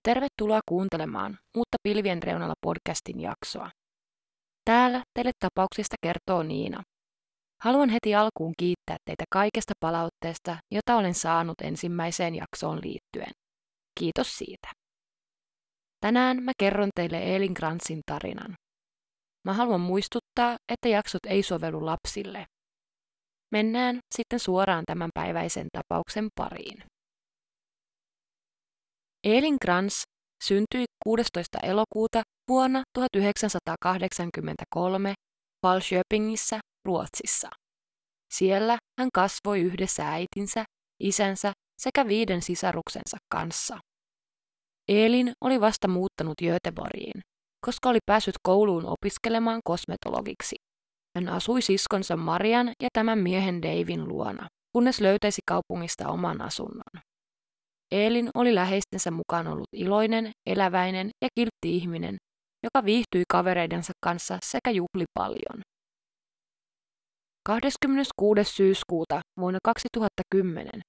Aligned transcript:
ja 0.00 0.14
tervetuloa 0.14 0.60
kuuntelemaan 0.68 1.38
uutta 1.56 1.76
Pilvien 1.82 2.22
reunalla 2.22 2.54
podcastin 2.66 3.20
jaksoa. 3.20 3.70
Täällä 4.64 5.02
teille 5.14 5.30
tapauksista 5.38 5.96
kertoo 6.02 6.42
Niina. 6.42 6.82
Haluan 7.62 7.88
heti 7.88 8.14
alkuun 8.14 8.52
kiittää 8.58 8.96
teitä 9.04 9.24
kaikesta 9.32 9.72
palautteesta, 9.80 10.56
jota 10.74 10.96
olen 10.96 11.14
saanut 11.14 11.60
ensimmäiseen 11.62 12.34
jaksoon 12.34 12.78
liittyen. 12.82 13.32
Kiitos 14.00 14.38
siitä. 14.38 14.68
Tänään 16.00 16.42
mä 16.42 16.52
kerron 16.58 16.88
teille 16.94 17.36
Elin 17.36 17.52
Grantsin 17.52 18.00
tarinan. 18.06 18.54
Mä 19.44 19.52
haluan 19.52 19.80
muistuttaa, 19.80 20.56
että 20.72 20.88
jaksot 20.88 21.26
ei 21.26 21.42
sovellu 21.42 21.86
lapsille. 21.86 22.46
Mennään 23.52 23.98
sitten 24.14 24.40
suoraan 24.40 24.84
tämänpäiväisen 24.86 25.66
tapauksen 25.72 26.28
pariin. 26.34 26.84
Elin 29.24 29.58
Krantz 29.58 30.02
syntyi 30.44 30.84
16. 31.04 31.58
elokuuta 31.62 32.22
vuonna 32.48 32.82
1983 32.94 35.14
Falköpingissä, 35.66 36.60
Ruotsissa. 36.84 37.48
Siellä 38.32 38.78
hän 39.00 39.08
kasvoi 39.14 39.60
yhdessä 39.60 40.08
äitinsä, 40.08 40.64
isänsä 41.02 41.52
sekä 41.82 42.08
viiden 42.08 42.42
sisaruksensa 42.42 43.16
kanssa. 43.32 43.78
Elin 44.88 45.32
oli 45.44 45.60
vasta 45.60 45.88
muuttanut 45.88 46.34
Göteborgiin, 46.42 47.20
koska 47.66 47.88
oli 47.88 47.98
päässyt 48.06 48.34
kouluun 48.42 48.86
opiskelemaan 48.86 49.60
kosmetologiksi. 49.64 50.56
Hän 51.16 51.28
asui 51.28 51.62
siskonsa 51.62 52.16
Marian 52.16 52.72
ja 52.82 52.88
tämän 52.92 53.18
miehen 53.18 53.62
Davin 53.62 54.08
luona, 54.08 54.48
kunnes 54.72 55.00
löytäisi 55.00 55.40
kaupungista 55.46 56.08
oman 56.08 56.40
asunnon. 56.40 57.09
Eelin 57.92 58.28
oli 58.34 58.54
läheistensä 58.54 59.10
mukaan 59.10 59.46
ollut 59.46 59.68
iloinen, 59.72 60.30
eläväinen 60.46 61.10
ja 61.24 61.28
kiltti 61.34 61.76
ihminen, 61.76 62.16
joka 62.64 62.84
viihtyi 62.84 63.24
kavereidensa 63.32 63.92
kanssa 64.04 64.38
sekä 64.42 64.70
juhli 64.70 65.04
paljon. 65.14 65.62
26. 67.46 68.44
syyskuuta 68.44 69.20
vuonna 69.40 69.58
2010 69.64 70.80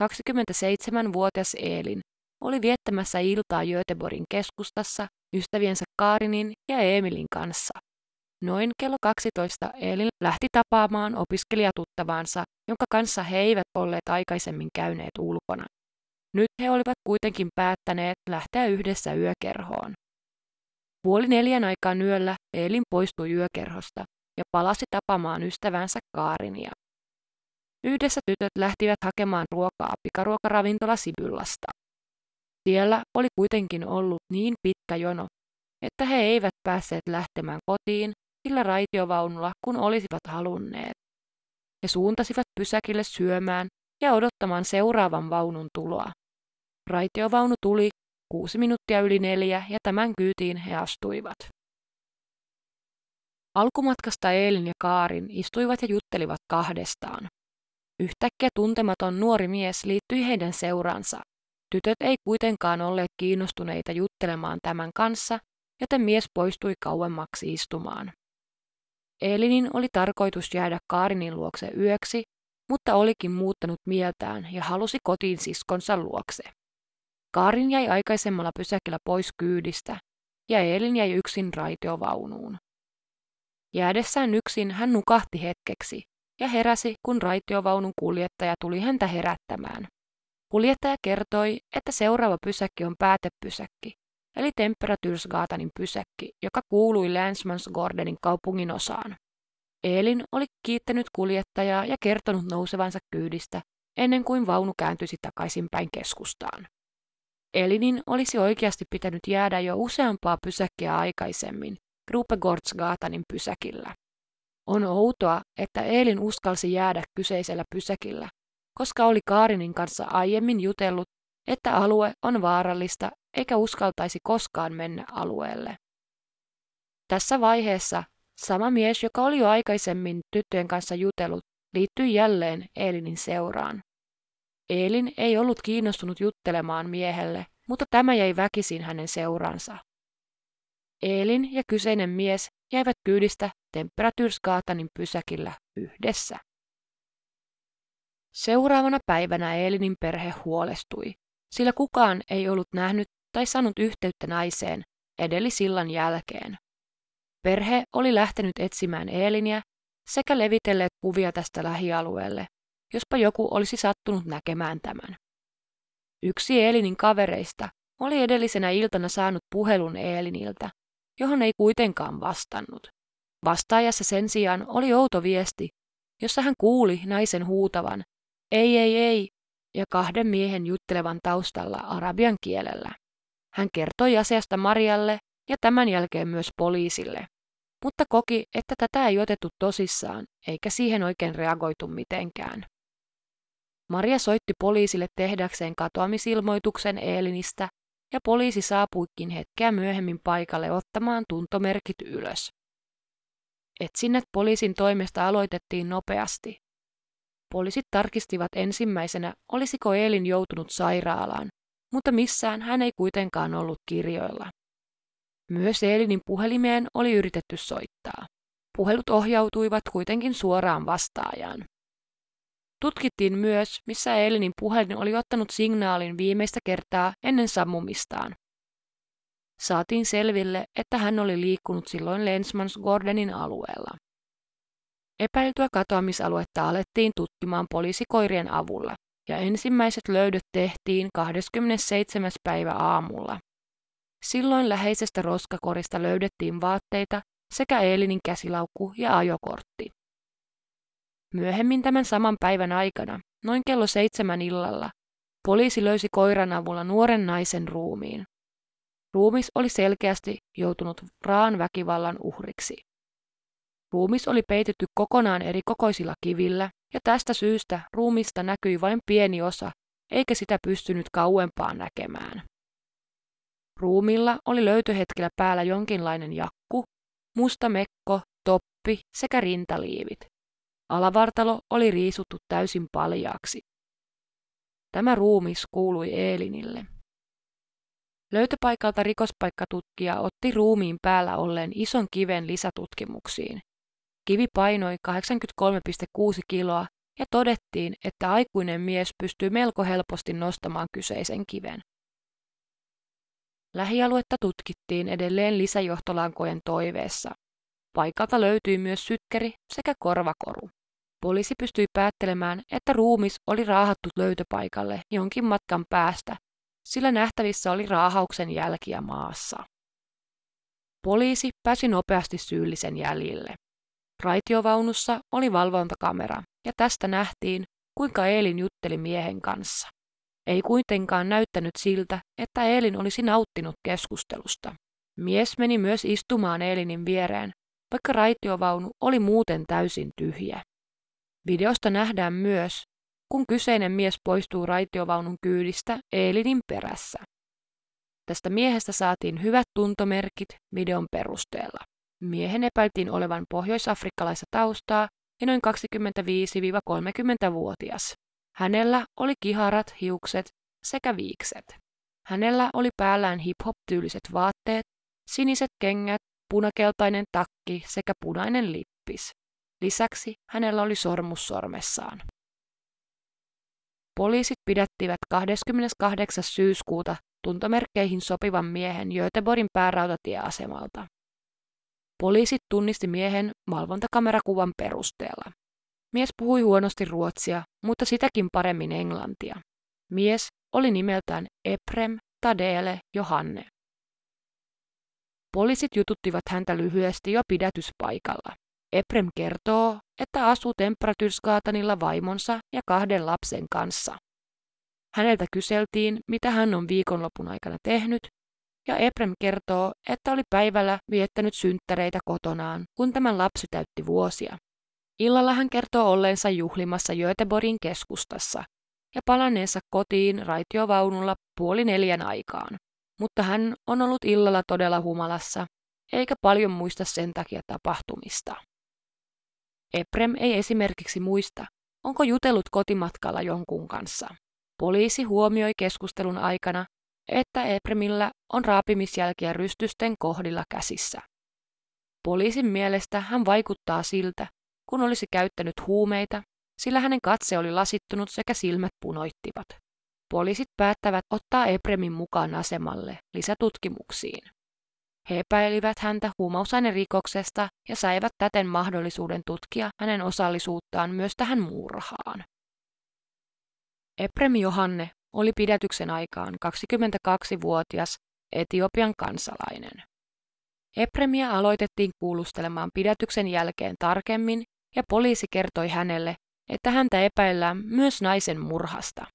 27-vuotias 0.00 1.56
Eelin 1.58 2.00
oli 2.44 2.60
viettämässä 2.62 3.18
iltaa 3.18 3.64
Göteborgin 3.64 4.24
keskustassa 4.30 5.06
ystäviensä 5.36 5.84
Kaarinin 5.98 6.52
ja 6.72 6.80
Emilin 6.80 7.26
kanssa. 7.34 7.78
Noin 8.44 8.70
kello 8.80 8.96
12 9.02 9.70
Eelin 9.74 10.08
lähti 10.24 10.46
tapaamaan 10.52 11.14
opiskelijatuttavaansa, 11.14 12.42
jonka 12.68 12.84
kanssa 12.90 13.22
he 13.22 13.38
eivät 13.38 13.70
olleet 13.78 14.08
aikaisemmin 14.08 14.68
käyneet 14.74 15.18
ulkona. 15.18 15.64
Nyt 16.34 16.48
he 16.62 16.70
olivat 16.70 16.98
kuitenkin 17.06 17.48
päättäneet 17.54 18.18
lähteä 18.30 18.66
yhdessä 18.66 19.14
yökerhoon. 19.14 19.92
Puoli 21.02 21.28
neljän 21.28 21.64
aikaan 21.64 22.02
yöllä 22.02 22.36
Eelin 22.56 22.82
poistui 22.90 23.32
yökerhosta 23.32 24.04
ja 24.38 24.44
palasi 24.52 24.84
tapamaan 24.90 25.42
ystävänsä 25.42 25.98
Kaarinia. 26.16 26.70
Yhdessä 27.86 28.20
tytöt 28.26 28.50
lähtivät 28.58 28.98
hakemaan 29.04 29.46
ruokaa 29.54 29.94
pikaruokaravintola 30.02 30.96
Sibyllasta. 30.96 31.66
Siellä 32.68 33.02
oli 33.18 33.28
kuitenkin 33.38 33.86
ollut 33.86 34.22
niin 34.32 34.54
pitkä 34.62 34.96
jono, 34.96 35.26
että 35.86 36.04
he 36.04 36.16
eivät 36.16 36.54
päässeet 36.68 37.02
lähtemään 37.08 37.58
kotiin 37.66 38.12
sillä 38.48 38.62
raitiovaunulla, 38.62 39.50
kun 39.64 39.76
olisivat 39.76 40.26
halunneet. 40.28 40.92
He 41.82 41.88
suuntasivat 41.88 42.44
pysäkille 42.60 43.04
syömään 43.04 43.66
ja 44.02 44.12
odottamaan 44.12 44.64
seuraavan 44.64 45.30
vaunun 45.30 45.68
tuloa. 45.74 46.10
Raitiovaunu 46.90 47.54
tuli 47.62 47.88
kuusi 48.32 48.58
minuuttia 48.58 49.00
yli 49.00 49.18
neljä 49.18 49.62
ja 49.68 49.78
tämän 49.82 50.12
kyytiin 50.18 50.56
he 50.56 50.76
astuivat. 50.76 51.36
Alkumatkasta 53.54 54.32
Eelin 54.32 54.66
ja 54.66 54.72
Kaarin 54.80 55.26
istuivat 55.28 55.82
ja 55.82 55.88
juttelivat 55.88 56.38
kahdestaan. 56.50 57.26
Yhtäkkiä 58.00 58.48
tuntematon 58.54 59.20
nuori 59.20 59.48
mies 59.48 59.84
liittyi 59.84 60.26
heidän 60.26 60.52
seuraansa. 60.52 61.20
Tytöt 61.74 61.96
ei 62.00 62.16
kuitenkaan 62.24 62.80
olleet 62.80 63.10
kiinnostuneita 63.16 63.92
juttelemaan 63.92 64.58
tämän 64.62 64.90
kanssa, 64.94 65.38
joten 65.80 66.00
mies 66.00 66.24
poistui 66.34 66.74
kauemmaksi 66.84 67.52
istumaan. 67.52 68.12
Eelinin 69.22 69.70
oli 69.74 69.86
tarkoitus 69.92 70.54
jäädä 70.54 70.78
Kaarinin 70.90 71.36
luokse 71.36 71.70
yöksi, 71.76 72.22
mutta 72.70 72.94
olikin 72.94 73.30
muuttanut 73.30 73.80
mieltään 73.86 74.48
ja 74.52 74.64
halusi 74.64 74.98
kotiin 75.04 75.38
siskonsa 75.38 75.96
luokse. 75.96 76.42
Kaarin 77.34 77.70
jäi 77.70 77.88
aikaisemmalla 77.88 78.50
pysäkillä 78.58 78.98
pois 79.04 79.30
kyydistä 79.36 80.00
ja 80.48 80.58
Eelin 80.58 80.96
jäi 80.96 81.12
yksin 81.12 81.54
raitiovaunuun. 81.54 82.58
Jäädessään 83.74 84.34
yksin 84.34 84.70
hän 84.70 84.92
nukahti 84.92 85.42
hetkeksi 85.42 86.02
ja 86.40 86.48
heräsi, 86.48 86.94
kun 87.02 87.22
raitiovaunun 87.22 87.92
kuljettaja 87.98 88.54
tuli 88.60 88.80
häntä 88.80 89.06
herättämään. 89.06 89.86
Kuljettaja 90.52 90.96
kertoi, 91.02 91.58
että 91.76 91.92
seuraava 91.92 92.36
pysäkki 92.46 92.84
on 92.84 92.94
päätepysäkki, 92.98 93.92
eli 94.36 94.50
Temperatursgatanin 94.56 95.70
pysäkki, 95.78 96.32
joka 96.42 96.60
kuului 96.68 97.14
Länsmansgordenin 97.14 98.16
kaupungin 98.22 98.70
osaan. 98.70 99.16
Eelin 99.84 100.24
oli 100.32 100.44
kiittänyt 100.66 101.06
kuljettajaa 101.16 101.84
ja 101.84 101.96
kertonut 102.02 102.44
nousevansa 102.50 102.98
kyydistä 103.10 103.60
ennen 103.96 104.24
kuin 104.24 104.46
vaunu 104.46 104.72
kääntyisi 104.78 105.16
takaisinpäin 105.22 105.88
keskustaan. 105.92 106.66
Elinin 107.54 108.02
olisi 108.06 108.38
oikeasti 108.38 108.84
pitänyt 108.90 109.20
jäädä 109.28 109.60
jo 109.60 109.76
useampaa 109.76 110.38
pysäkkiä 110.42 110.96
aikaisemmin, 110.96 111.76
Gruppegårdsgatanin 112.10 113.22
pysäkillä. 113.32 113.94
On 114.66 114.84
outoa, 114.84 115.40
että 115.58 115.82
Elin 115.82 116.20
uskalsi 116.20 116.72
jäädä 116.72 117.02
kyseisellä 117.16 117.64
pysäkillä, 117.74 118.28
koska 118.78 119.06
oli 119.06 119.20
Kaarinin 119.26 119.74
kanssa 119.74 120.04
aiemmin 120.04 120.60
jutellut, 120.60 121.08
että 121.46 121.76
alue 121.76 122.12
on 122.22 122.42
vaarallista 122.42 123.10
eikä 123.36 123.56
uskaltaisi 123.56 124.18
koskaan 124.22 124.72
mennä 124.72 125.04
alueelle. 125.12 125.76
Tässä 127.08 127.40
vaiheessa 127.40 128.04
sama 128.40 128.70
mies, 128.70 129.02
joka 129.02 129.22
oli 129.22 129.38
jo 129.38 129.48
aikaisemmin 129.48 130.20
tyttöjen 130.32 130.68
kanssa 130.68 130.94
jutellut, 130.94 131.44
liittyi 131.74 132.14
jälleen 132.14 132.66
Elinin 132.76 133.16
seuraan. 133.16 133.82
Eelin 134.70 135.12
ei 135.16 135.38
ollut 135.38 135.62
kiinnostunut 135.62 136.20
juttelemaan 136.20 136.90
miehelle, 136.90 137.46
mutta 137.68 137.84
tämä 137.90 138.14
jäi 138.14 138.36
väkisin 138.36 138.82
hänen 138.82 139.08
seuransa. 139.08 139.78
Eelin 141.02 141.52
ja 141.52 141.62
kyseinen 141.66 142.10
mies 142.10 142.48
jäivät 142.72 142.96
kyydistä 143.04 143.50
Temperatyrskaatanin 143.72 144.88
pysäkillä 144.94 145.52
yhdessä. 145.76 146.38
Seuraavana 148.34 148.98
päivänä 149.06 149.56
Eelinin 149.56 149.94
perhe 150.00 150.34
huolestui, 150.44 151.14
sillä 151.52 151.72
kukaan 151.72 152.20
ei 152.30 152.48
ollut 152.48 152.68
nähnyt 152.74 153.08
tai 153.32 153.46
saanut 153.46 153.78
yhteyttä 153.78 154.26
naiseen 154.26 154.82
edellisillan 155.18 155.90
jälkeen. 155.90 156.56
Perhe 157.42 157.82
oli 157.92 158.14
lähtenyt 158.14 158.58
etsimään 158.58 159.08
Eeliniä 159.08 159.62
sekä 160.10 160.38
levitelleet 160.38 160.92
kuvia 161.00 161.32
tästä 161.32 161.62
lähialueelle, 161.62 162.46
jospa 162.92 163.16
joku 163.16 163.48
olisi 163.50 163.76
sattunut 163.76 164.24
näkemään 164.24 164.78
tämän. 164.82 165.16
Yksi 166.22 166.60
Eelinin 166.60 166.96
kavereista 166.96 167.68
oli 168.00 168.22
edellisenä 168.22 168.70
iltana 168.70 169.08
saanut 169.08 169.42
puhelun 169.52 169.96
Eeliniltä, 169.96 170.70
johon 171.20 171.42
ei 171.42 171.52
kuitenkaan 171.56 172.20
vastannut. 172.20 172.88
Vastaajassa 173.44 174.04
sen 174.04 174.28
sijaan 174.28 174.64
oli 174.68 174.92
outo 174.92 175.22
viesti, 175.22 175.68
jossa 176.22 176.42
hän 176.42 176.54
kuuli 176.58 177.00
naisen 177.06 177.46
huutavan, 177.46 178.02
ei, 178.52 178.78
ei, 178.78 178.96
ei, 178.96 179.28
ja 179.74 179.84
kahden 179.90 180.26
miehen 180.26 180.66
juttelevan 180.66 181.18
taustalla 181.22 181.76
arabian 181.76 182.36
kielellä. 182.40 182.90
Hän 183.54 183.68
kertoi 183.74 184.18
asiasta 184.18 184.56
Marialle 184.56 185.18
ja 185.48 185.56
tämän 185.60 185.88
jälkeen 185.88 186.28
myös 186.28 186.48
poliisille, 186.56 187.26
mutta 187.84 188.04
koki, 188.08 188.44
että 188.54 188.74
tätä 188.78 189.08
ei 189.08 189.18
otettu 189.18 189.48
tosissaan, 189.58 190.24
eikä 190.46 190.70
siihen 190.70 191.02
oikein 191.02 191.34
reagoitu 191.34 191.88
mitenkään. 191.88 192.64
Maria 193.90 194.18
soitti 194.18 194.52
poliisille 194.58 195.06
tehdäkseen 195.16 195.74
katoamisilmoituksen 195.76 196.98
Eelinistä, 196.98 197.68
ja 198.12 198.20
poliisi 198.24 198.62
saapuikin 198.62 199.30
hetkeä 199.30 199.72
myöhemmin 199.72 200.18
paikalle 200.24 200.72
ottamaan 200.72 201.24
tuntomerkit 201.28 202.02
ylös. 202.04 202.48
Etsinnät 203.80 204.24
poliisin 204.32 204.74
toimesta 204.74 205.28
aloitettiin 205.28 205.88
nopeasti. 205.88 206.56
Poliisit 207.52 207.84
tarkistivat 207.90 208.48
ensimmäisenä, 208.56 209.34
olisiko 209.52 209.94
Eelin 209.94 210.26
joutunut 210.26 210.70
sairaalaan, 210.70 211.48
mutta 211.92 212.12
missään 212.12 212.62
hän 212.62 212.82
ei 212.82 212.92
kuitenkaan 212.96 213.54
ollut 213.54 213.78
kirjoilla. 213.86 214.50
Myös 215.50 215.82
Eelinin 215.82 216.20
puhelimeen 216.26 216.86
oli 216.94 217.12
yritetty 217.12 217.56
soittaa. 217.56 218.26
Puhelut 218.76 219.10
ohjautuivat 219.10 219.82
kuitenkin 219.92 220.34
suoraan 220.34 220.86
vastaajaan. 220.86 221.64
Tutkittiin 222.80 223.38
myös, 223.38 223.78
missä 223.86 224.16
Elinin 224.16 224.52
puhelin 224.60 224.96
oli 224.96 225.16
ottanut 225.16 225.50
signaalin 225.50 226.18
viimeistä 226.18 226.60
kertaa 226.64 227.12
ennen 227.22 227.48
sammumistaan. 227.48 228.34
Saatiin 229.62 230.06
selville, 230.06 230.64
että 230.78 230.98
hän 230.98 231.18
oli 231.18 231.40
liikkunut 231.40 231.88
silloin 231.88 232.24
Lensmans 232.24 232.78
Gordonin 232.82 233.34
alueella. 233.34 233.96
Epäiltyä 235.20 235.68
katoamisaluetta 235.72 236.68
alettiin 236.68 237.12
tutkimaan 237.16 237.66
poliisikoirien 237.70 238.50
avulla, 238.50 238.94
ja 239.28 239.36
ensimmäiset 239.36 240.08
löydöt 240.08 240.42
tehtiin 240.52 241.08
27. 241.14 242.30
päivä 242.44 242.72
aamulla. 242.72 243.38
Silloin 244.24 244.68
läheisestä 244.68 245.22
roskakorista 245.22 246.02
löydettiin 246.02 246.60
vaatteita 246.60 247.20
sekä 247.54 247.80
Eelinin 247.80 248.18
käsilaukku 248.24 248.92
ja 248.98 249.18
ajokortti. 249.18 249.99
Myöhemmin 251.34 251.82
tämän 251.82 252.04
saman 252.04 252.36
päivän 252.40 252.72
aikana, 252.72 253.20
noin 253.44 253.62
kello 253.66 253.86
seitsemän 253.86 254.42
illalla, 254.42 254.90
poliisi 255.46 255.84
löysi 255.84 256.08
koiran 256.12 256.52
avulla 256.52 256.84
nuoren 256.84 257.26
naisen 257.26 257.68
ruumiin. 257.68 258.24
Ruumis 259.14 259.50
oli 259.54 259.68
selkeästi 259.68 260.38
joutunut 260.58 261.00
raan 261.24 261.58
väkivallan 261.58 262.16
uhriksi. 262.22 262.76
Ruumis 263.92 264.28
oli 264.28 264.42
peitetty 264.48 264.86
kokonaan 264.94 265.42
eri 265.42 265.60
kokoisilla 265.64 266.14
kivillä, 266.24 266.70
ja 266.94 267.00
tästä 267.04 267.34
syystä 267.34 267.80
ruumista 267.92 268.42
näkyi 268.42 268.80
vain 268.80 268.98
pieni 269.06 269.42
osa, 269.42 269.70
eikä 270.10 270.34
sitä 270.34 270.58
pystynyt 270.66 271.06
kauempaan 271.12 271.78
näkemään. 271.78 272.42
Ruumilla 273.80 274.38
oli 274.46 274.64
löytöhetkellä 274.64 275.28
päällä 275.36 275.62
jonkinlainen 275.62 276.32
jakku, 276.32 276.84
musta 277.36 277.68
mekko, 277.68 278.20
toppi 278.44 279.00
sekä 279.16 279.40
rintaliivit. 279.40 280.20
Alavartalo 280.90 281.60
oli 281.70 281.90
riisuttu 281.90 282.36
täysin 282.48 282.86
paljaaksi. 282.92 283.60
Tämä 284.92 285.14
ruumis 285.14 285.66
kuului 285.70 286.14
Eelinille. 286.14 286.86
Löytöpaikalta 288.32 289.02
rikospaikkatutkija 289.02 290.20
otti 290.20 290.50
ruumiin 290.54 290.96
päällä 291.02 291.36
olleen 291.36 291.70
ison 291.74 292.06
kiven 292.10 292.46
lisätutkimuksiin. 292.46 293.60
Kivi 294.24 294.46
painoi 294.54 294.96
83,6 295.08 296.40
kiloa 296.48 296.86
ja 297.18 297.24
todettiin, 297.30 297.94
että 298.04 298.32
aikuinen 298.32 298.80
mies 298.80 299.10
pystyy 299.22 299.50
melko 299.50 299.84
helposti 299.84 300.32
nostamaan 300.32 300.88
kyseisen 300.92 301.44
kiven. 301.46 301.80
Lähialuetta 303.74 304.36
tutkittiin 304.40 305.08
edelleen 305.08 305.58
lisäjohtolankojen 305.58 306.60
toiveessa. 306.64 307.30
Paikalta 307.92 308.40
löytyi 308.40 308.78
myös 308.78 309.06
sykkeri 309.06 309.54
sekä 309.74 309.94
korvakoru. 309.98 310.70
Poliisi 311.22 311.54
pystyi 311.58 311.86
päättelemään, 311.92 312.62
että 312.72 312.92
ruumis 312.92 313.36
oli 313.46 313.64
raahattu 313.64 314.08
löytöpaikalle 314.16 315.00
jonkin 315.10 315.44
matkan 315.44 315.84
päästä, 315.90 316.36
sillä 316.84 317.12
nähtävissä 317.12 317.72
oli 317.72 317.86
raahauksen 317.86 318.50
jälkiä 318.50 319.00
maassa. 319.00 319.64
Poliisi 321.06 321.50
pääsi 321.62 321.88
nopeasti 321.88 322.38
syyllisen 322.38 322.96
jäljille. 322.96 323.54
Raitiovaunussa 324.22 325.20
oli 325.32 325.52
valvontakamera, 325.52 326.42
ja 326.66 326.72
tästä 326.76 327.08
nähtiin, 327.08 327.64
kuinka 327.98 328.26
Eelin 328.26 328.58
jutteli 328.58 328.98
miehen 328.98 329.40
kanssa. 329.40 329.88
Ei 330.46 330.62
kuitenkaan 330.62 331.28
näyttänyt 331.28 331.72
siltä, 331.78 332.20
että 332.38 332.64
Eelin 332.64 332.96
olisi 332.96 333.22
nauttinut 333.22 333.74
keskustelusta. 333.84 334.74
Mies 335.18 335.58
meni 335.58 335.78
myös 335.78 336.04
istumaan 336.04 336.62
Eelinin 336.62 337.04
viereen, 337.04 337.50
vaikka 337.92 338.12
raitiovaunu 338.12 338.90
oli 339.00 339.18
muuten 339.18 339.64
täysin 339.66 340.10
tyhjä. 340.16 340.62
Videosta 341.46 341.90
nähdään 341.90 342.32
myös, 342.32 342.82
kun 343.28 343.44
kyseinen 343.48 343.92
mies 343.92 344.16
poistuu 344.24 344.66
raitiovaunun 344.66 345.36
kyydistä 345.42 345.98
Eelinin 346.12 346.60
perässä. 346.66 347.18
Tästä 348.26 348.50
miehestä 348.50 348.92
saatiin 348.92 349.42
hyvät 349.42 349.66
tuntomerkit 349.74 350.48
videon 350.74 351.06
perusteella. 351.10 351.84
Miehen 352.22 352.64
epäiltiin 352.64 353.10
olevan 353.10 353.44
pohjoisafrikkalaista 353.50 354.46
taustaa 354.50 355.08
ja 355.40 355.46
noin 355.46 355.60
25-30-vuotias. 355.66 358.14
Hänellä 358.56 359.06
oli 359.20 359.32
kiharat, 359.42 359.94
hiukset 360.00 360.46
sekä 360.84 361.16
viikset. 361.16 361.64
Hänellä 362.26 362.70
oli 362.74 362.88
päällään 362.96 363.38
hip-hop-tyyliset 363.38 364.20
vaatteet, 364.32 364.86
siniset 365.30 365.70
kengät, 365.80 366.20
punakeltainen 366.50 367.24
takki 367.32 367.84
sekä 367.86 368.12
punainen 368.20 368.72
lippis. 368.72 369.30
Lisäksi 369.80 370.34
hänellä 370.50 370.82
oli 370.82 370.94
sormus 370.94 371.46
sormessaan. 371.46 372.20
Poliisit 374.20 374.58
pidättivät 374.64 375.18
28. 375.30 376.44
syyskuuta 376.44 377.16
tuntomerkkeihin 377.44 378.20
sopivan 378.20 378.64
miehen 378.64 379.08
Göteborgin 379.08 379.66
päärautatieasemalta. 379.72 381.06
Poliisit 382.22 382.60
tunnisti 382.70 383.06
miehen 383.06 383.50
valvontakamerakuvan 383.70 384.72
perusteella. 384.76 385.52
Mies 386.14 386.30
puhui 386.38 386.60
huonosti 386.60 387.04
ruotsia, 387.04 387.62
mutta 387.84 388.04
sitäkin 388.04 388.48
paremmin 388.52 388.92
englantia. 388.92 389.56
Mies 390.10 390.48
oli 390.74 390.90
nimeltään 390.90 391.46
Eprem 391.64 392.18
Tadele 392.40 393.00
Johanne. 393.16 393.68
Poliisit 395.56 395.96
jututtivat 395.96 396.42
häntä 396.50 396.76
lyhyesti 396.76 397.32
jo 397.32 397.40
pidätyspaikalla. 397.48 398.59
Eprem 398.92 399.28
kertoo, 399.36 399.98
että 400.20 400.48
asuu 400.48 400.72
Temperaturskaatanilla 400.76 402.00
vaimonsa 402.00 402.58
ja 402.72 402.80
kahden 402.86 403.26
lapsen 403.26 403.66
kanssa. 403.70 404.16
Häneltä 405.16 405.44
kyseltiin, 405.52 406.20
mitä 406.28 406.50
hän 406.50 406.74
on 406.74 406.88
viikonlopun 406.88 407.48
aikana 407.48 407.76
tehnyt, 407.82 408.20
ja 408.88 408.96
Eprem 408.96 409.32
kertoo, 409.38 409.92
että 410.08 410.32
oli 410.32 410.42
päivällä 410.50 410.98
viettänyt 411.10 411.54
synttäreitä 411.54 412.18
kotonaan, 412.24 412.84
kun 412.96 413.12
tämän 413.12 413.38
lapsi 413.38 413.66
täytti 413.70 414.06
vuosia. 414.06 414.56
Illalla 415.18 415.54
hän 415.54 415.70
kertoo 415.70 416.10
olleensa 416.10 416.50
juhlimassa 416.50 417.12
Göteborgin 417.14 417.76
keskustassa 417.82 418.64
ja 419.14 419.20
palanneensa 419.26 419.80
kotiin 419.90 420.46
raitiovaunulla 420.46 421.34
puoli 421.58 421.84
neljän 421.84 422.22
aikaan. 422.22 422.76
Mutta 423.20 423.42
hän 423.42 423.74
on 423.86 424.02
ollut 424.02 424.24
illalla 424.24 424.62
todella 424.66 425.00
humalassa, 425.00 425.66
eikä 426.12 426.34
paljon 426.42 426.70
muista 426.70 427.04
sen 427.04 427.30
takia 427.34 427.60
tapahtumista. 427.66 428.69
Eprem 429.94 430.34
ei 430.38 430.58
esimerkiksi 430.58 431.20
muista, 431.20 431.66
onko 432.04 432.22
jutellut 432.22 432.68
kotimatkalla 432.70 433.42
jonkun 433.42 433.88
kanssa. 433.88 434.28
Poliisi 434.78 435.22
huomioi 435.22 435.72
keskustelun 435.76 436.38
aikana, 436.38 436.86
että 437.28 437.64
Epremillä 437.64 438.30
on 438.52 438.64
raapimisjälkiä 438.64 439.52
rystysten 439.52 440.14
kohdilla 440.18 440.64
käsissä. 440.70 441.20
Poliisin 442.24 442.66
mielestä 442.66 443.20
hän 443.20 443.44
vaikuttaa 443.44 444.02
siltä, 444.02 444.46
kun 444.90 445.00
olisi 445.00 445.26
käyttänyt 445.32 445.74
huumeita, 445.86 446.42
sillä 446.78 447.00
hänen 447.00 447.20
katse 447.22 447.58
oli 447.58 447.70
lasittunut 447.70 448.30
sekä 448.30 448.54
silmät 448.54 448.92
punoittivat. 449.02 449.66
Poliisit 450.30 450.68
päättävät 450.76 451.24
ottaa 451.30 451.66
Epremin 451.66 452.12
mukaan 452.12 452.54
asemalle 452.54 453.18
lisätutkimuksiin. 453.34 454.50
He 455.30 455.38
epäilivät 455.38 455.98
häntä 455.98 456.30
huumausainerikoksesta 456.38 457.68
ja 457.88 457.96
saivat 457.96 458.32
täten 458.38 458.66
mahdollisuuden 458.66 459.42
tutkia 459.46 459.90
hänen 460.00 460.22
osallisuuttaan 460.22 461.10
myös 461.10 461.32
tähän 461.36 461.60
murhaan. 461.60 462.44
Eprem 464.18 464.56
Johanne 464.56 465.10
oli 465.32 465.52
pidätyksen 465.56 466.10
aikaan 466.10 466.54
22-vuotias 466.66 468.16
Etiopian 468.52 469.14
kansalainen. 469.18 470.02
Epremiä 470.96 471.50
aloitettiin 471.50 472.10
kuulustelemaan 472.18 472.90
pidätyksen 472.94 473.48
jälkeen 473.48 473.94
tarkemmin 473.98 474.64
ja 474.96 475.02
poliisi 475.08 475.46
kertoi 475.50 475.88
hänelle, 475.88 476.36
että 476.68 476.90
häntä 476.90 477.22
epäillään 477.22 477.76
myös 477.84 478.22
naisen 478.22 478.60
murhasta. 478.60 479.26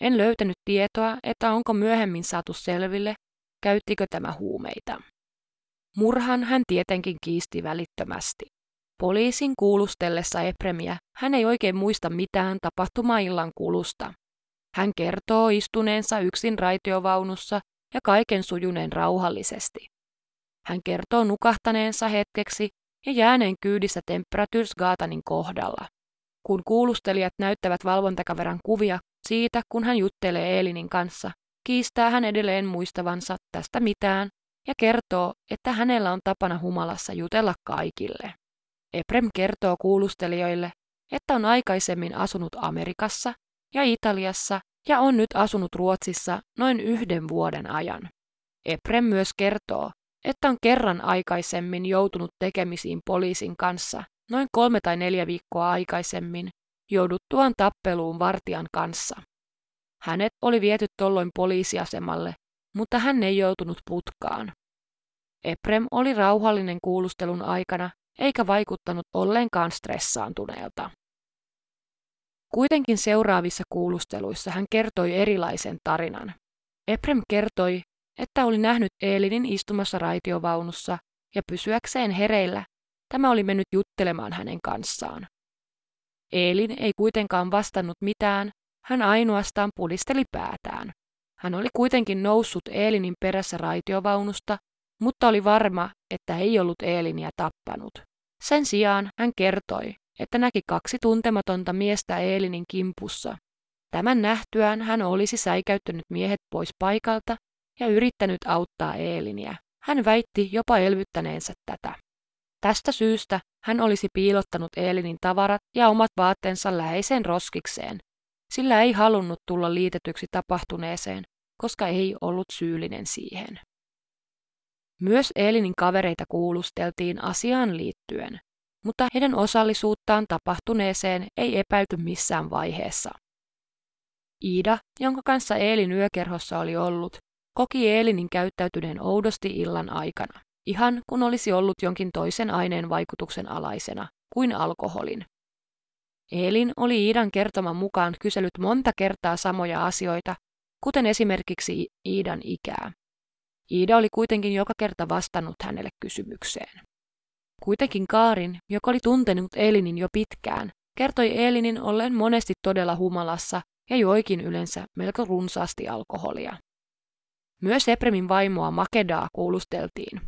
En 0.00 0.18
löytänyt 0.18 0.56
tietoa, 0.64 1.16
että 1.22 1.52
onko 1.52 1.74
myöhemmin 1.74 2.24
saatu 2.24 2.52
selville, 2.52 3.14
käyttikö 3.62 4.06
tämä 4.10 4.34
huumeita. 4.38 5.02
Murhan 5.96 6.44
hän 6.44 6.62
tietenkin 6.66 7.16
kiisti 7.24 7.62
välittömästi. 7.62 8.44
Poliisin 9.02 9.52
kuulustellessa 9.58 10.42
Epremiä 10.42 10.96
hän 11.16 11.34
ei 11.34 11.44
oikein 11.44 11.76
muista 11.76 12.10
mitään 12.10 12.58
tapahtumaillan 12.62 13.50
kulusta. 13.54 14.12
Hän 14.76 14.90
kertoo 14.96 15.48
istuneensa 15.48 16.20
yksin 16.20 16.58
raitiovaunussa 16.58 17.60
ja 17.94 18.00
kaiken 18.04 18.42
sujuneen 18.42 18.92
rauhallisesti. 18.92 19.86
Hän 20.66 20.80
kertoo 20.84 21.24
nukahtaneensa 21.24 22.08
hetkeksi 22.08 22.68
ja 23.06 23.12
jääneen 23.12 23.54
kyydissä 23.60 24.00
Temperatursgatanin 24.06 25.20
kohdalla. 25.24 25.88
Kun 26.46 26.62
kuulustelijat 26.66 27.32
näyttävät 27.38 27.84
valvontakaveran 27.84 28.58
kuvia 28.64 28.98
siitä, 29.28 29.62
kun 29.68 29.84
hän 29.84 29.96
juttelee 29.96 30.56
Eelinin 30.56 30.88
kanssa, 30.88 31.30
kiistää 31.64 32.10
hän 32.10 32.24
edelleen 32.24 32.66
muistavansa 32.66 33.36
tästä 33.52 33.80
mitään 33.80 34.28
ja 34.68 34.74
kertoo, 34.78 35.32
että 35.50 35.72
hänellä 35.72 36.12
on 36.12 36.20
tapana 36.24 36.58
humalassa 36.58 37.12
jutella 37.12 37.54
kaikille. 37.64 38.34
Eprem 38.92 39.28
kertoo 39.34 39.76
kuulustelijoille, 39.80 40.72
että 41.12 41.34
on 41.34 41.44
aikaisemmin 41.44 42.14
asunut 42.14 42.56
Amerikassa 42.56 43.32
ja 43.74 43.82
Italiassa 43.82 44.60
ja 44.88 45.00
on 45.00 45.16
nyt 45.16 45.30
asunut 45.34 45.74
Ruotsissa 45.74 46.40
noin 46.58 46.80
yhden 46.80 47.28
vuoden 47.28 47.70
ajan. 47.70 48.08
Eprem 48.64 49.04
myös 49.04 49.28
kertoo, 49.36 49.90
että 50.24 50.48
on 50.48 50.56
kerran 50.62 51.00
aikaisemmin 51.00 51.86
joutunut 51.86 52.30
tekemisiin 52.38 53.00
poliisin 53.06 53.56
kanssa 53.56 54.04
noin 54.30 54.48
kolme 54.52 54.78
tai 54.82 54.96
neljä 54.96 55.26
viikkoa 55.26 55.70
aikaisemmin 55.70 56.48
jouduttuaan 56.90 57.52
tappeluun 57.56 58.18
vartijan 58.18 58.66
kanssa. 58.72 59.22
Hänet 60.02 60.32
oli 60.42 60.60
viety 60.60 60.86
tolloin 60.96 61.30
poliisiasemalle, 61.34 62.34
mutta 62.76 62.98
hän 62.98 63.22
ei 63.22 63.36
joutunut 63.36 63.78
putkaan. 63.90 64.52
Eprem 65.44 65.86
oli 65.90 66.14
rauhallinen 66.14 66.78
kuulustelun 66.84 67.42
aikana 67.42 67.90
eikä 68.18 68.46
vaikuttanut 68.46 69.06
ollenkaan 69.14 69.70
stressaantuneelta. 69.70 70.90
Kuitenkin 72.54 72.98
seuraavissa 72.98 73.64
kuulusteluissa 73.68 74.50
hän 74.50 74.64
kertoi 74.70 75.16
erilaisen 75.16 75.78
tarinan. 75.84 76.34
Eprem 76.88 77.20
kertoi, 77.30 77.82
että 78.18 78.44
oli 78.44 78.58
nähnyt 78.58 78.92
Eelinin 79.02 79.46
istumassa 79.46 79.98
raitiovaunussa 79.98 80.98
ja 81.34 81.42
pysyäkseen 81.46 82.10
hereillä 82.10 82.64
tämä 83.08 83.30
oli 83.30 83.42
mennyt 83.42 83.66
juttelemaan 83.72 84.32
hänen 84.32 84.58
kanssaan. 84.62 85.26
Eelin 86.32 86.82
ei 86.82 86.92
kuitenkaan 86.96 87.50
vastannut 87.50 87.96
mitään, 88.00 88.50
hän 88.84 89.02
ainoastaan 89.02 89.70
pudisteli 89.76 90.24
päätään. 90.32 90.92
Hän 91.38 91.54
oli 91.54 91.68
kuitenkin 91.76 92.22
noussut 92.22 92.62
Eelinin 92.70 93.14
perässä 93.20 93.58
raitiovaunusta, 93.58 94.58
mutta 95.00 95.28
oli 95.28 95.44
varma, 95.44 95.90
että 96.10 96.38
ei 96.38 96.58
ollut 96.58 96.82
Eeliniä 96.82 97.30
tappanut. 97.36 97.92
Sen 98.44 98.66
sijaan 98.66 99.10
hän 99.18 99.30
kertoi, 99.36 99.94
että 100.18 100.38
näki 100.38 100.60
kaksi 100.66 100.98
tuntematonta 101.02 101.72
miestä 101.72 102.18
Eelinin 102.18 102.64
kimpussa. 102.70 103.36
Tämän 103.90 104.22
nähtyään 104.22 104.82
hän 104.82 105.02
olisi 105.02 105.36
säikäyttänyt 105.36 106.04
miehet 106.10 106.40
pois 106.50 106.70
paikalta 106.78 107.36
ja 107.80 107.86
yrittänyt 107.86 108.38
auttaa 108.46 108.94
Eeliniä. 108.94 109.54
Hän 109.82 110.04
väitti 110.04 110.48
jopa 110.52 110.78
elvyttäneensä 110.78 111.52
tätä. 111.66 111.94
Tästä 112.60 112.92
syystä 112.92 113.40
hän 113.64 113.80
olisi 113.80 114.08
piilottanut 114.12 114.70
Eelinin 114.76 115.16
tavarat 115.20 115.60
ja 115.76 115.88
omat 115.88 116.10
vaatteensa 116.16 116.78
läheiseen 116.78 117.24
roskikseen, 117.24 117.98
sillä 118.52 118.82
ei 118.82 118.92
halunnut 118.92 119.38
tulla 119.46 119.74
liitetyksi 119.74 120.26
tapahtuneeseen, 120.30 121.24
koska 121.62 121.86
ei 121.86 122.16
ollut 122.20 122.46
syyllinen 122.52 123.06
siihen. 123.06 123.60
Myös 125.00 125.32
Eelinin 125.36 125.72
kavereita 125.78 126.24
kuulusteltiin 126.28 127.24
asiaan 127.24 127.76
liittyen, 127.76 128.40
mutta 128.84 129.06
heidän 129.14 129.34
osallisuuttaan 129.34 130.24
tapahtuneeseen 130.28 131.26
ei 131.36 131.58
epäilty 131.58 131.96
missään 131.96 132.50
vaiheessa. 132.50 133.10
Iida, 134.44 134.78
jonka 135.00 135.20
kanssa 135.24 135.56
Eelin 135.56 135.92
yökerhossa 135.92 136.58
oli 136.58 136.76
ollut, 136.76 137.16
koki 137.54 137.88
Eelinin 137.88 138.28
käyttäytyneen 138.32 139.02
oudosti 139.02 139.48
illan 139.48 139.90
aikana, 139.90 140.40
ihan 140.66 141.02
kun 141.10 141.22
olisi 141.22 141.52
ollut 141.52 141.82
jonkin 141.82 142.10
toisen 142.14 142.50
aineen 142.50 142.88
vaikutuksen 142.88 143.48
alaisena 143.48 144.08
kuin 144.34 144.52
alkoholin. 144.54 145.24
Eelin 146.32 146.72
oli 146.76 147.06
Iidan 147.06 147.30
kertoman 147.30 147.76
mukaan 147.76 148.14
kysellyt 148.20 148.58
monta 148.58 148.90
kertaa 148.96 149.36
samoja 149.36 149.86
asioita, 149.86 150.34
kuten 150.84 151.06
esimerkiksi 151.06 151.88
Iidan 152.08 152.40
ikää. 152.44 152.92
Iida 153.72 153.96
oli 153.96 154.08
kuitenkin 154.14 154.54
joka 154.54 154.72
kerta 154.78 155.08
vastannut 155.08 155.54
hänelle 155.64 155.90
kysymykseen. 156.00 156.80
Kuitenkin 157.62 158.06
Kaarin, 158.06 158.58
joka 158.70 158.90
oli 158.90 158.98
tuntenut 159.02 159.50
Elinin 159.56 159.98
jo 159.98 160.08
pitkään, 160.12 160.70
kertoi 160.98 161.44
Elinin 161.44 161.80
olleen 161.80 162.14
monesti 162.14 162.52
todella 162.62 162.96
humalassa 162.96 163.60
ja 163.90 163.96
joikin 163.96 164.40
yleensä 164.40 164.84
melko 164.96 165.24
runsaasti 165.24 165.88
alkoholia. 165.88 166.56
Myös 167.62 167.88
Epremin 167.88 168.28
vaimoa 168.28 168.70
Makedaa 168.70 169.28
kuulusteltiin. 169.32 170.20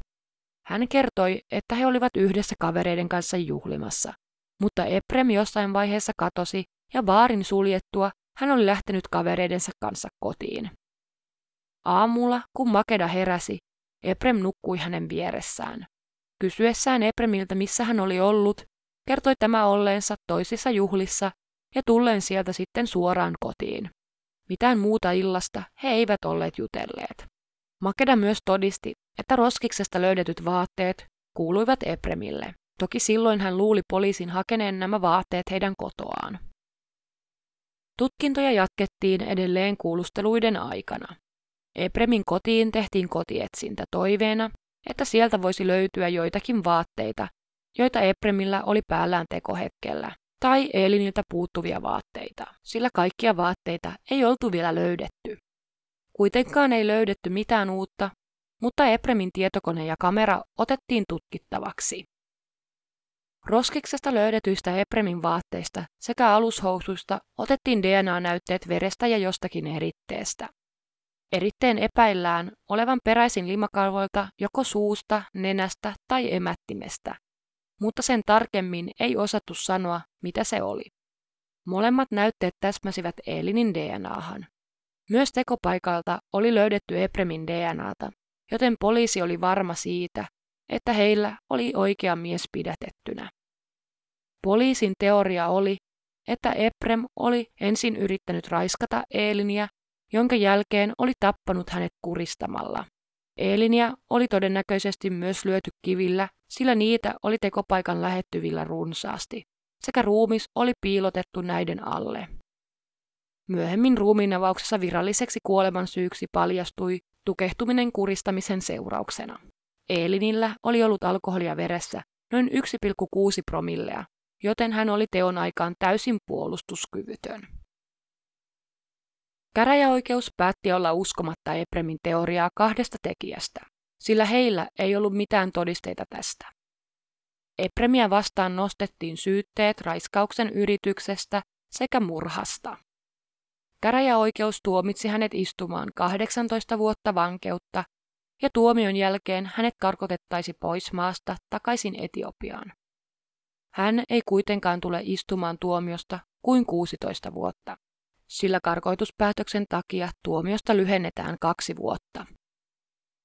Hän 0.66 0.88
kertoi, 0.88 1.40
että 1.52 1.74
he 1.74 1.86
olivat 1.86 2.16
yhdessä 2.16 2.54
kavereiden 2.60 3.08
kanssa 3.08 3.36
juhlimassa, 3.36 4.12
mutta 4.62 4.84
Eprem 4.84 5.30
jossain 5.30 5.72
vaiheessa 5.72 6.12
katosi 6.18 6.64
ja 6.94 7.02
baarin 7.02 7.44
suljettua 7.44 8.10
hän 8.38 8.50
oli 8.50 8.66
lähtenyt 8.66 9.08
kavereidensa 9.08 9.72
kanssa 9.80 10.08
kotiin. 10.20 10.70
Aamulla, 11.84 12.42
kun 12.56 12.70
Makeda 12.70 13.06
heräsi, 13.06 13.58
Eprem 14.02 14.36
nukkui 14.36 14.78
hänen 14.78 15.08
vieressään. 15.08 15.86
Kysyessään 16.40 17.02
Epremiltä, 17.02 17.54
missä 17.54 17.84
hän 17.84 18.00
oli 18.00 18.20
ollut, 18.20 18.62
kertoi 19.08 19.34
tämä 19.38 19.66
olleensa 19.66 20.14
toisissa 20.26 20.70
juhlissa 20.70 21.30
ja 21.74 21.82
tulleen 21.86 22.22
sieltä 22.22 22.52
sitten 22.52 22.86
suoraan 22.86 23.34
kotiin. 23.40 23.90
Mitään 24.48 24.78
muuta 24.78 25.12
illasta 25.12 25.62
he 25.82 25.88
eivät 25.88 26.24
olleet 26.24 26.58
jutelleet. 26.58 27.24
Makeda 27.82 28.16
myös 28.16 28.38
todisti, 28.44 28.92
että 29.18 29.36
roskiksesta 29.36 30.00
löydetyt 30.00 30.44
vaatteet 30.44 31.06
kuuluivat 31.36 31.78
Epremille. 31.82 32.54
Toki 32.80 33.00
silloin 33.00 33.40
hän 33.40 33.56
luuli 33.56 33.80
poliisin 33.90 34.30
hakeneen 34.30 34.78
nämä 34.78 35.00
vaatteet 35.00 35.50
heidän 35.50 35.74
kotoaan. 35.78 36.38
Tutkintoja 37.98 38.50
jatkettiin 38.50 39.20
edelleen 39.20 39.76
kuulusteluiden 39.76 40.56
aikana. 40.56 41.16
Epremin 41.78 42.22
kotiin 42.26 42.72
tehtiin 42.72 43.08
kotietsintä 43.08 43.84
toiveena, 43.90 44.50
että 44.90 45.04
sieltä 45.04 45.42
voisi 45.42 45.66
löytyä 45.66 46.08
joitakin 46.08 46.64
vaatteita, 46.64 47.28
joita 47.78 48.00
Epremillä 48.00 48.62
oli 48.64 48.80
päällään 48.88 49.26
tekohetkellä, 49.30 50.12
tai 50.40 50.70
Eliniltä 50.72 51.22
puuttuvia 51.30 51.82
vaatteita, 51.82 52.44
sillä 52.64 52.88
kaikkia 52.94 53.36
vaatteita 53.36 53.92
ei 54.10 54.24
oltu 54.24 54.52
vielä 54.52 54.74
löydetty. 54.74 55.36
Kuitenkaan 56.12 56.72
ei 56.72 56.86
löydetty 56.86 57.30
mitään 57.30 57.70
uutta, 57.70 58.10
mutta 58.62 58.86
Epremin 58.86 59.30
tietokone 59.32 59.86
ja 59.86 59.94
kamera 60.00 60.42
otettiin 60.58 61.04
tutkittavaksi. 61.08 62.04
Roskiksesta 63.46 64.14
löydetyistä 64.14 64.76
Epremin 64.76 65.22
vaatteista 65.22 65.84
sekä 66.00 66.28
alushousuista 66.28 67.18
otettiin 67.38 67.82
DNA-näytteet 67.82 68.68
verestä 68.68 69.06
ja 69.06 69.18
jostakin 69.18 69.66
eritteestä. 69.66 70.48
Eritteen 71.32 71.78
epäillään 71.78 72.52
olevan 72.68 72.98
peräisin 73.04 73.48
limakalvoilta 73.48 74.28
joko 74.40 74.64
suusta, 74.64 75.22
nenästä 75.34 75.92
tai 76.08 76.34
emättimestä, 76.34 77.14
mutta 77.80 78.02
sen 78.02 78.20
tarkemmin 78.26 78.90
ei 79.00 79.16
osattu 79.16 79.54
sanoa, 79.54 80.00
mitä 80.22 80.44
se 80.44 80.62
oli. 80.62 80.84
Molemmat 81.66 82.08
näytteet 82.10 82.54
täsmäsivät 82.60 83.14
Elinin 83.26 83.74
DNAhan. 83.74 84.46
Myös 85.10 85.32
tekopaikalta 85.32 86.18
oli 86.32 86.54
löydetty 86.54 87.02
Epremin 87.02 87.46
DNAta, 87.46 88.10
joten 88.52 88.74
poliisi 88.80 89.22
oli 89.22 89.40
varma 89.40 89.74
siitä, 89.74 90.26
että 90.68 90.92
heillä 90.92 91.36
oli 91.50 91.72
oikea 91.76 92.16
mies 92.16 92.44
pidätettynä. 92.52 93.30
Poliisin 94.42 94.92
teoria 94.98 95.48
oli, 95.48 95.76
että 96.28 96.52
Eprem 96.52 97.04
oli 97.16 97.46
ensin 97.60 97.96
yrittänyt 97.96 98.48
raiskata 98.48 99.02
Eeliniä 99.14 99.68
jonka 100.14 100.36
jälkeen 100.36 100.92
oli 100.98 101.12
tappanut 101.20 101.70
hänet 101.70 101.92
kuristamalla. 102.02 102.84
Eelinia 103.36 103.92
oli 104.10 104.28
todennäköisesti 104.28 105.10
myös 105.10 105.44
lyöty 105.44 105.70
kivillä, 105.82 106.28
sillä 106.50 106.74
niitä 106.74 107.14
oli 107.22 107.36
tekopaikan 107.40 108.02
lähettyvillä 108.02 108.64
runsaasti, 108.64 109.42
sekä 109.84 110.02
ruumis 110.02 110.44
oli 110.54 110.72
piilotettu 110.80 111.40
näiden 111.40 111.86
alle. 111.86 112.28
Myöhemmin 113.48 113.98
ruumiinavauksessa 113.98 114.80
viralliseksi 114.80 115.38
kuoleman 115.42 115.86
syyksi 115.86 116.26
paljastui 116.32 116.98
tukehtuminen 117.24 117.92
kuristamisen 117.92 118.62
seurauksena. 118.62 119.38
Eelinillä 119.88 120.54
oli 120.62 120.82
ollut 120.82 121.04
alkoholia 121.04 121.56
veressä 121.56 122.02
noin 122.32 122.48
1,6 122.48 122.58
promillea, 123.50 124.04
joten 124.42 124.72
hän 124.72 124.90
oli 124.90 125.06
teon 125.10 125.38
aikaan 125.38 125.74
täysin 125.78 126.18
puolustuskyvytön. 126.26 127.48
Käräjäoikeus 129.54 130.30
päätti 130.36 130.72
olla 130.72 130.92
uskomatta 130.92 131.54
Epremin 131.54 131.98
teoriaa 132.02 132.50
kahdesta 132.54 132.96
tekijästä, 133.02 133.60
sillä 134.00 134.24
heillä 134.24 134.68
ei 134.78 134.96
ollut 134.96 135.16
mitään 135.16 135.52
todisteita 135.52 136.04
tästä. 136.10 136.52
Epremiä 137.58 138.10
vastaan 138.10 138.56
nostettiin 138.56 139.16
syytteet 139.16 139.80
raiskauksen 139.80 140.50
yrityksestä 140.50 141.42
sekä 141.70 142.00
murhasta. 142.00 142.76
Käräjäoikeus 143.80 144.60
tuomitsi 144.62 145.08
hänet 145.08 145.34
istumaan 145.34 145.88
18 145.94 146.78
vuotta 146.78 147.14
vankeutta 147.14 147.84
ja 148.42 148.48
tuomion 148.54 148.96
jälkeen 148.96 149.50
hänet 149.54 149.74
karkotettaisi 149.80 150.52
pois 150.52 150.92
maasta 150.92 151.36
takaisin 151.50 151.94
Etiopiaan. 152.00 152.72
Hän 153.74 154.02
ei 154.08 154.22
kuitenkaan 154.26 154.80
tule 154.80 155.00
istumaan 155.02 155.56
tuomiosta 155.60 156.18
kuin 156.42 156.66
16 156.66 157.34
vuotta 157.34 157.76
sillä 158.28 158.60
karkoituspäätöksen 158.62 159.64
takia 159.68 160.08
tuomiosta 160.24 160.76
lyhennetään 160.76 161.36
kaksi 161.40 161.76
vuotta. 161.76 162.26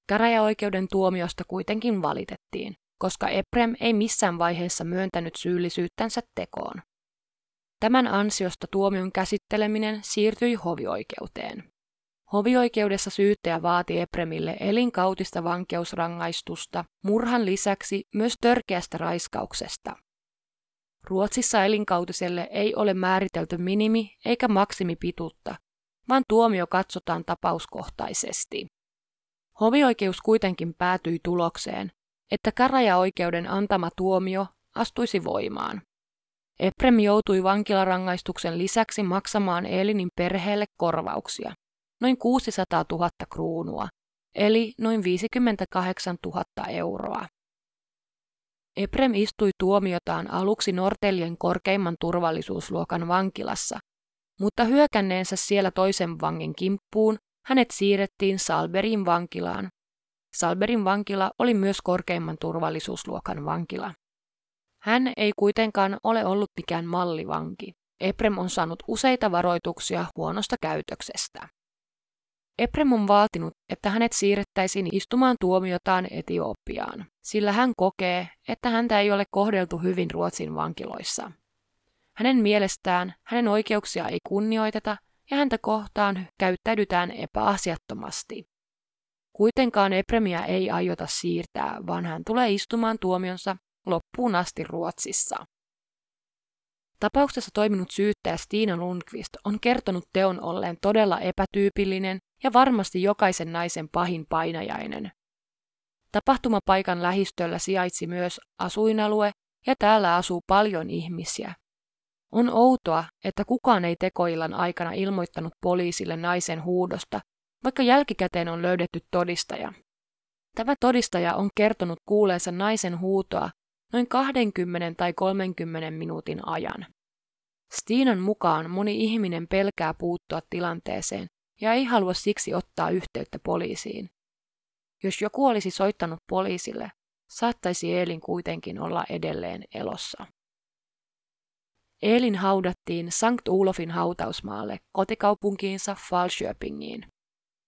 Käräjäoikeuden 0.07 0.87
tuomiosta 0.91 1.43
kuitenkin 1.47 2.01
valitettiin, 2.01 2.75
koska 2.97 3.29
Eprem 3.29 3.75
ei 3.79 3.93
missään 3.93 4.37
vaiheessa 4.37 4.83
myöntänyt 4.83 5.35
syyllisyyttänsä 5.35 6.21
tekoon. 6.35 6.81
Tämän 7.79 8.07
ansiosta 8.07 8.67
tuomion 8.71 9.11
käsitteleminen 9.11 9.99
siirtyi 10.03 10.53
hovioikeuteen. 10.53 11.71
Hovioikeudessa 12.33 13.09
syyttäjä 13.09 13.61
vaati 13.61 13.99
Epremille 13.99 14.57
elinkautista 14.59 15.43
vankeusrangaistusta, 15.43 16.85
murhan 17.03 17.45
lisäksi 17.45 18.07
myös 18.15 18.33
törkeästä 18.41 18.97
raiskauksesta. 18.97 19.95
Ruotsissa 21.03 21.65
elinkautiselle 21.65 22.47
ei 22.51 22.75
ole 22.75 22.93
määritelty 22.93 23.57
minimi- 23.57 24.17
eikä 24.25 24.47
maksimipituutta, 24.47 25.55
vaan 26.09 26.23
tuomio 26.29 26.67
katsotaan 26.67 27.23
tapauskohtaisesti. 27.25 28.67
Hovioikeus 29.59 30.21
kuitenkin 30.21 30.73
päätyi 30.77 31.19
tulokseen, 31.23 31.91
että 32.31 32.51
käräjäoikeuden 32.51 33.49
antama 33.49 33.89
tuomio 33.97 34.47
astuisi 34.75 35.23
voimaan. 35.23 35.81
Eprem 36.59 36.99
joutui 36.99 37.43
vankilarangaistuksen 37.43 38.57
lisäksi 38.57 39.03
maksamaan 39.03 39.65
Elinin 39.65 40.09
perheelle 40.15 40.65
korvauksia, 40.77 41.53
noin 42.01 42.17
600 42.17 42.85
000 42.91 43.09
kruunua, 43.33 43.87
eli 44.35 44.73
noin 44.79 45.03
58 45.03 46.17
000 46.25 46.43
euroa. 46.67 47.25
Eprem 48.77 49.13
istui 49.13 49.51
tuomiotaan 49.59 50.31
aluksi 50.31 50.71
Nortelien 50.71 51.37
korkeimman 51.37 51.95
turvallisuusluokan 51.99 53.07
vankilassa, 53.07 53.79
mutta 54.39 54.63
hyökänneensä 54.63 55.35
siellä 55.35 55.71
toisen 55.71 56.21
vangin 56.21 56.55
kimppuun 56.55 57.17
hänet 57.45 57.71
siirrettiin 57.71 58.39
Salberin 58.39 59.05
vankilaan. 59.05 59.69
Salberin 60.35 60.85
vankila 60.85 61.31
oli 61.39 61.53
myös 61.53 61.77
korkeimman 61.83 62.37
turvallisuusluokan 62.41 63.45
vankila. 63.45 63.93
Hän 64.81 65.13
ei 65.17 65.31
kuitenkaan 65.35 65.97
ole 66.03 66.25
ollut 66.25 66.49
mikään 66.57 66.85
mallivanki. 66.85 67.73
Eprem 67.99 68.37
on 68.37 68.49
saanut 68.49 68.83
useita 68.87 69.31
varoituksia 69.31 70.05
huonosta 70.17 70.55
käytöksestä. 70.61 71.58
Eprem 72.59 72.93
on 72.93 73.07
vaatinut, 73.07 73.53
että 73.69 73.89
hänet 73.89 74.13
siirrettäisiin 74.13 74.95
istumaan 74.95 75.35
tuomiotaan 75.39 76.07
Etiopiaan, 76.11 77.05
sillä 77.21 77.51
hän 77.51 77.73
kokee, 77.77 78.29
että 78.47 78.69
häntä 78.69 78.99
ei 78.99 79.11
ole 79.11 79.25
kohdeltu 79.31 79.77
hyvin 79.77 80.11
Ruotsin 80.11 80.55
vankiloissa. 80.55 81.31
Hänen 82.15 82.37
mielestään 82.37 83.13
hänen 83.23 83.47
oikeuksia 83.47 84.07
ei 84.07 84.19
kunnioiteta 84.23 84.97
ja 85.31 85.37
häntä 85.37 85.57
kohtaan 85.57 86.27
käyttäydytään 86.37 87.11
epäasiattomasti. 87.11 88.49
Kuitenkaan 89.33 89.93
Epremiä 89.93 90.45
ei 90.45 90.69
aiota 90.69 91.07
siirtää, 91.07 91.77
vaan 91.87 92.05
hän 92.05 92.21
tulee 92.25 92.51
istumaan 92.51 92.97
tuomionsa 93.01 93.55
loppuun 93.85 94.35
asti 94.35 94.63
Ruotsissa. 94.63 95.45
Tapauksessa 96.99 97.51
toiminut 97.53 97.91
syyttäjä 97.91 98.37
Stina 98.37 98.77
Lundqvist 98.77 99.29
on 99.45 99.59
kertonut 99.59 100.03
teon 100.13 100.43
olleen 100.43 100.77
todella 100.81 101.19
epätyypillinen 101.19 102.19
ja 102.43 102.53
varmasti 102.53 103.01
jokaisen 103.01 103.53
naisen 103.53 103.89
pahin 103.89 104.25
painajainen. 104.29 105.11
Tapahtumapaikan 106.11 107.01
lähistöllä 107.01 107.59
sijaitsi 107.59 108.07
myös 108.07 108.41
asuinalue 108.59 109.31
ja 109.67 109.75
täällä 109.79 110.15
asuu 110.15 110.41
paljon 110.47 110.89
ihmisiä. 110.89 111.53
On 112.31 112.49
outoa, 112.49 113.03
että 113.23 113.45
kukaan 113.45 113.85
ei 113.85 113.95
tekoillan 113.95 114.53
aikana 114.53 114.91
ilmoittanut 114.91 115.53
poliisille 115.61 116.15
naisen 116.15 116.63
huudosta, 116.63 117.19
vaikka 117.63 117.83
jälkikäteen 117.83 118.49
on 118.49 118.61
löydetty 118.61 118.99
todistaja. 119.11 119.73
Tämä 120.55 120.75
todistaja 120.79 121.35
on 121.35 121.49
kertonut 121.55 121.99
kuuleensa 122.05 122.51
naisen 122.51 122.99
huutoa 122.99 123.49
noin 123.93 124.07
20 124.07 124.93
tai 124.97 125.13
30 125.13 125.91
minuutin 125.91 126.47
ajan. 126.47 126.85
Stiinan 127.73 128.19
mukaan 128.19 128.71
moni 128.71 129.03
ihminen 129.03 129.47
pelkää 129.47 129.93
puuttua 129.93 130.39
tilanteeseen 130.49 131.27
ja 131.61 131.73
ei 131.73 131.85
halua 131.85 132.13
siksi 132.13 132.53
ottaa 132.53 132.89
yhteyttä 132.89 133.39
poliisiin. 133.43 134.09
Jos 135.03 135.21
joku 135.21 135.45
olisi 135.45 135.71
soittanut 135.71 136.19
poliisille, 136.29 136.91
saattaisi 137.29 137.93
Eelin 137.93 138.21
kuitenkin 138.21 138.79
olla 138.79 139.05
edelleen 139.09 139.63
elossa. 139.73 140.25
Eelin 142.01 142.35
haudattiin 142.35 143.11
Sankt 143.11 143.47
Ulofin 143.49 143.91
hautausmaalle 143.91 144.77
kotikaupunkiinsa 144.91 145.95
Falköpingiin. 146.09 147.05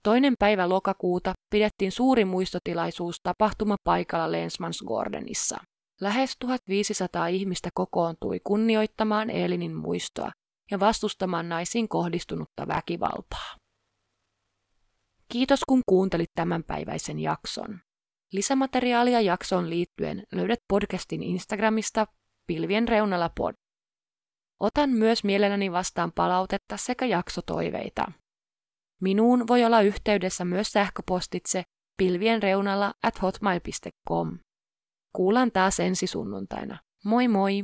Toinen 0.04 0.34
päivä 0.40 0.70
lokakuuta 0.70 1.34
pidettiin 1.50 1.92
suuri 1.92 2.26
muistotilaisuus 2.26 3.16
tapahtumapaikalla 3.24 4.32
Lensmansgordenissa. 4.32 5.58
Lähes 6.02 6.36
1500 6.40 7.28
ihmistä 7.28 7.70
kokoontui 7.74 8.40
kunnioittamaan 8.44 9.30
Eelinin 9.30 9.76
muistoa 9.76 10.32
ja 10.72 10.80
vastustamaan 10.80 11.50
naisiin 11.50 11.90
kohdistunutta 11.90 12.68
väkivaltaa. 12.68 13.61
Kiitos 15.32 15.60
kun 15.68 15.82
kuuntelit 15.86 16.30
tämänpäiväisen 16.36 17.20
jakson. 17.20 17.80
Lisämateriaalia 18.32 19.22
jaksoon 19.22 19.70
liittyen 19.70 20.24
löydät 20.32 20.60
podcastin 20.68 21.24
Instagramista 21.24 22.08
pilvien 22.48 22.88
reunalla 22.88 23.30
pod. 23.38 23.54
Otan 24.60 24.90
myös 24.90 25.24
mielelläni 25.24 25.72
vastaan 25.72 26.12
palautetta 26.12 26.78
sekä 26.78 27.06
jaksotoiveita. 27.06 28.12
Minuun 29.02 29.48
voi 29.48 29.64
olla 29.64 29.82
yhteydessä 29.82 30.46
myös 30.46 30.72
sähköpostitse 30.72 31.64
pilvien 31.98 32.44
reunalla 32.44 32.94
at 33.04 33.22
hotmail.com. 33.22 34.40
Kuullaan 35.16 35.52
taas 35.52 35.80
ensi 35.80 36.08
sunnuntaina. 36.08 36.78
Moi 37.06 37.28
moi! 37.28 37.64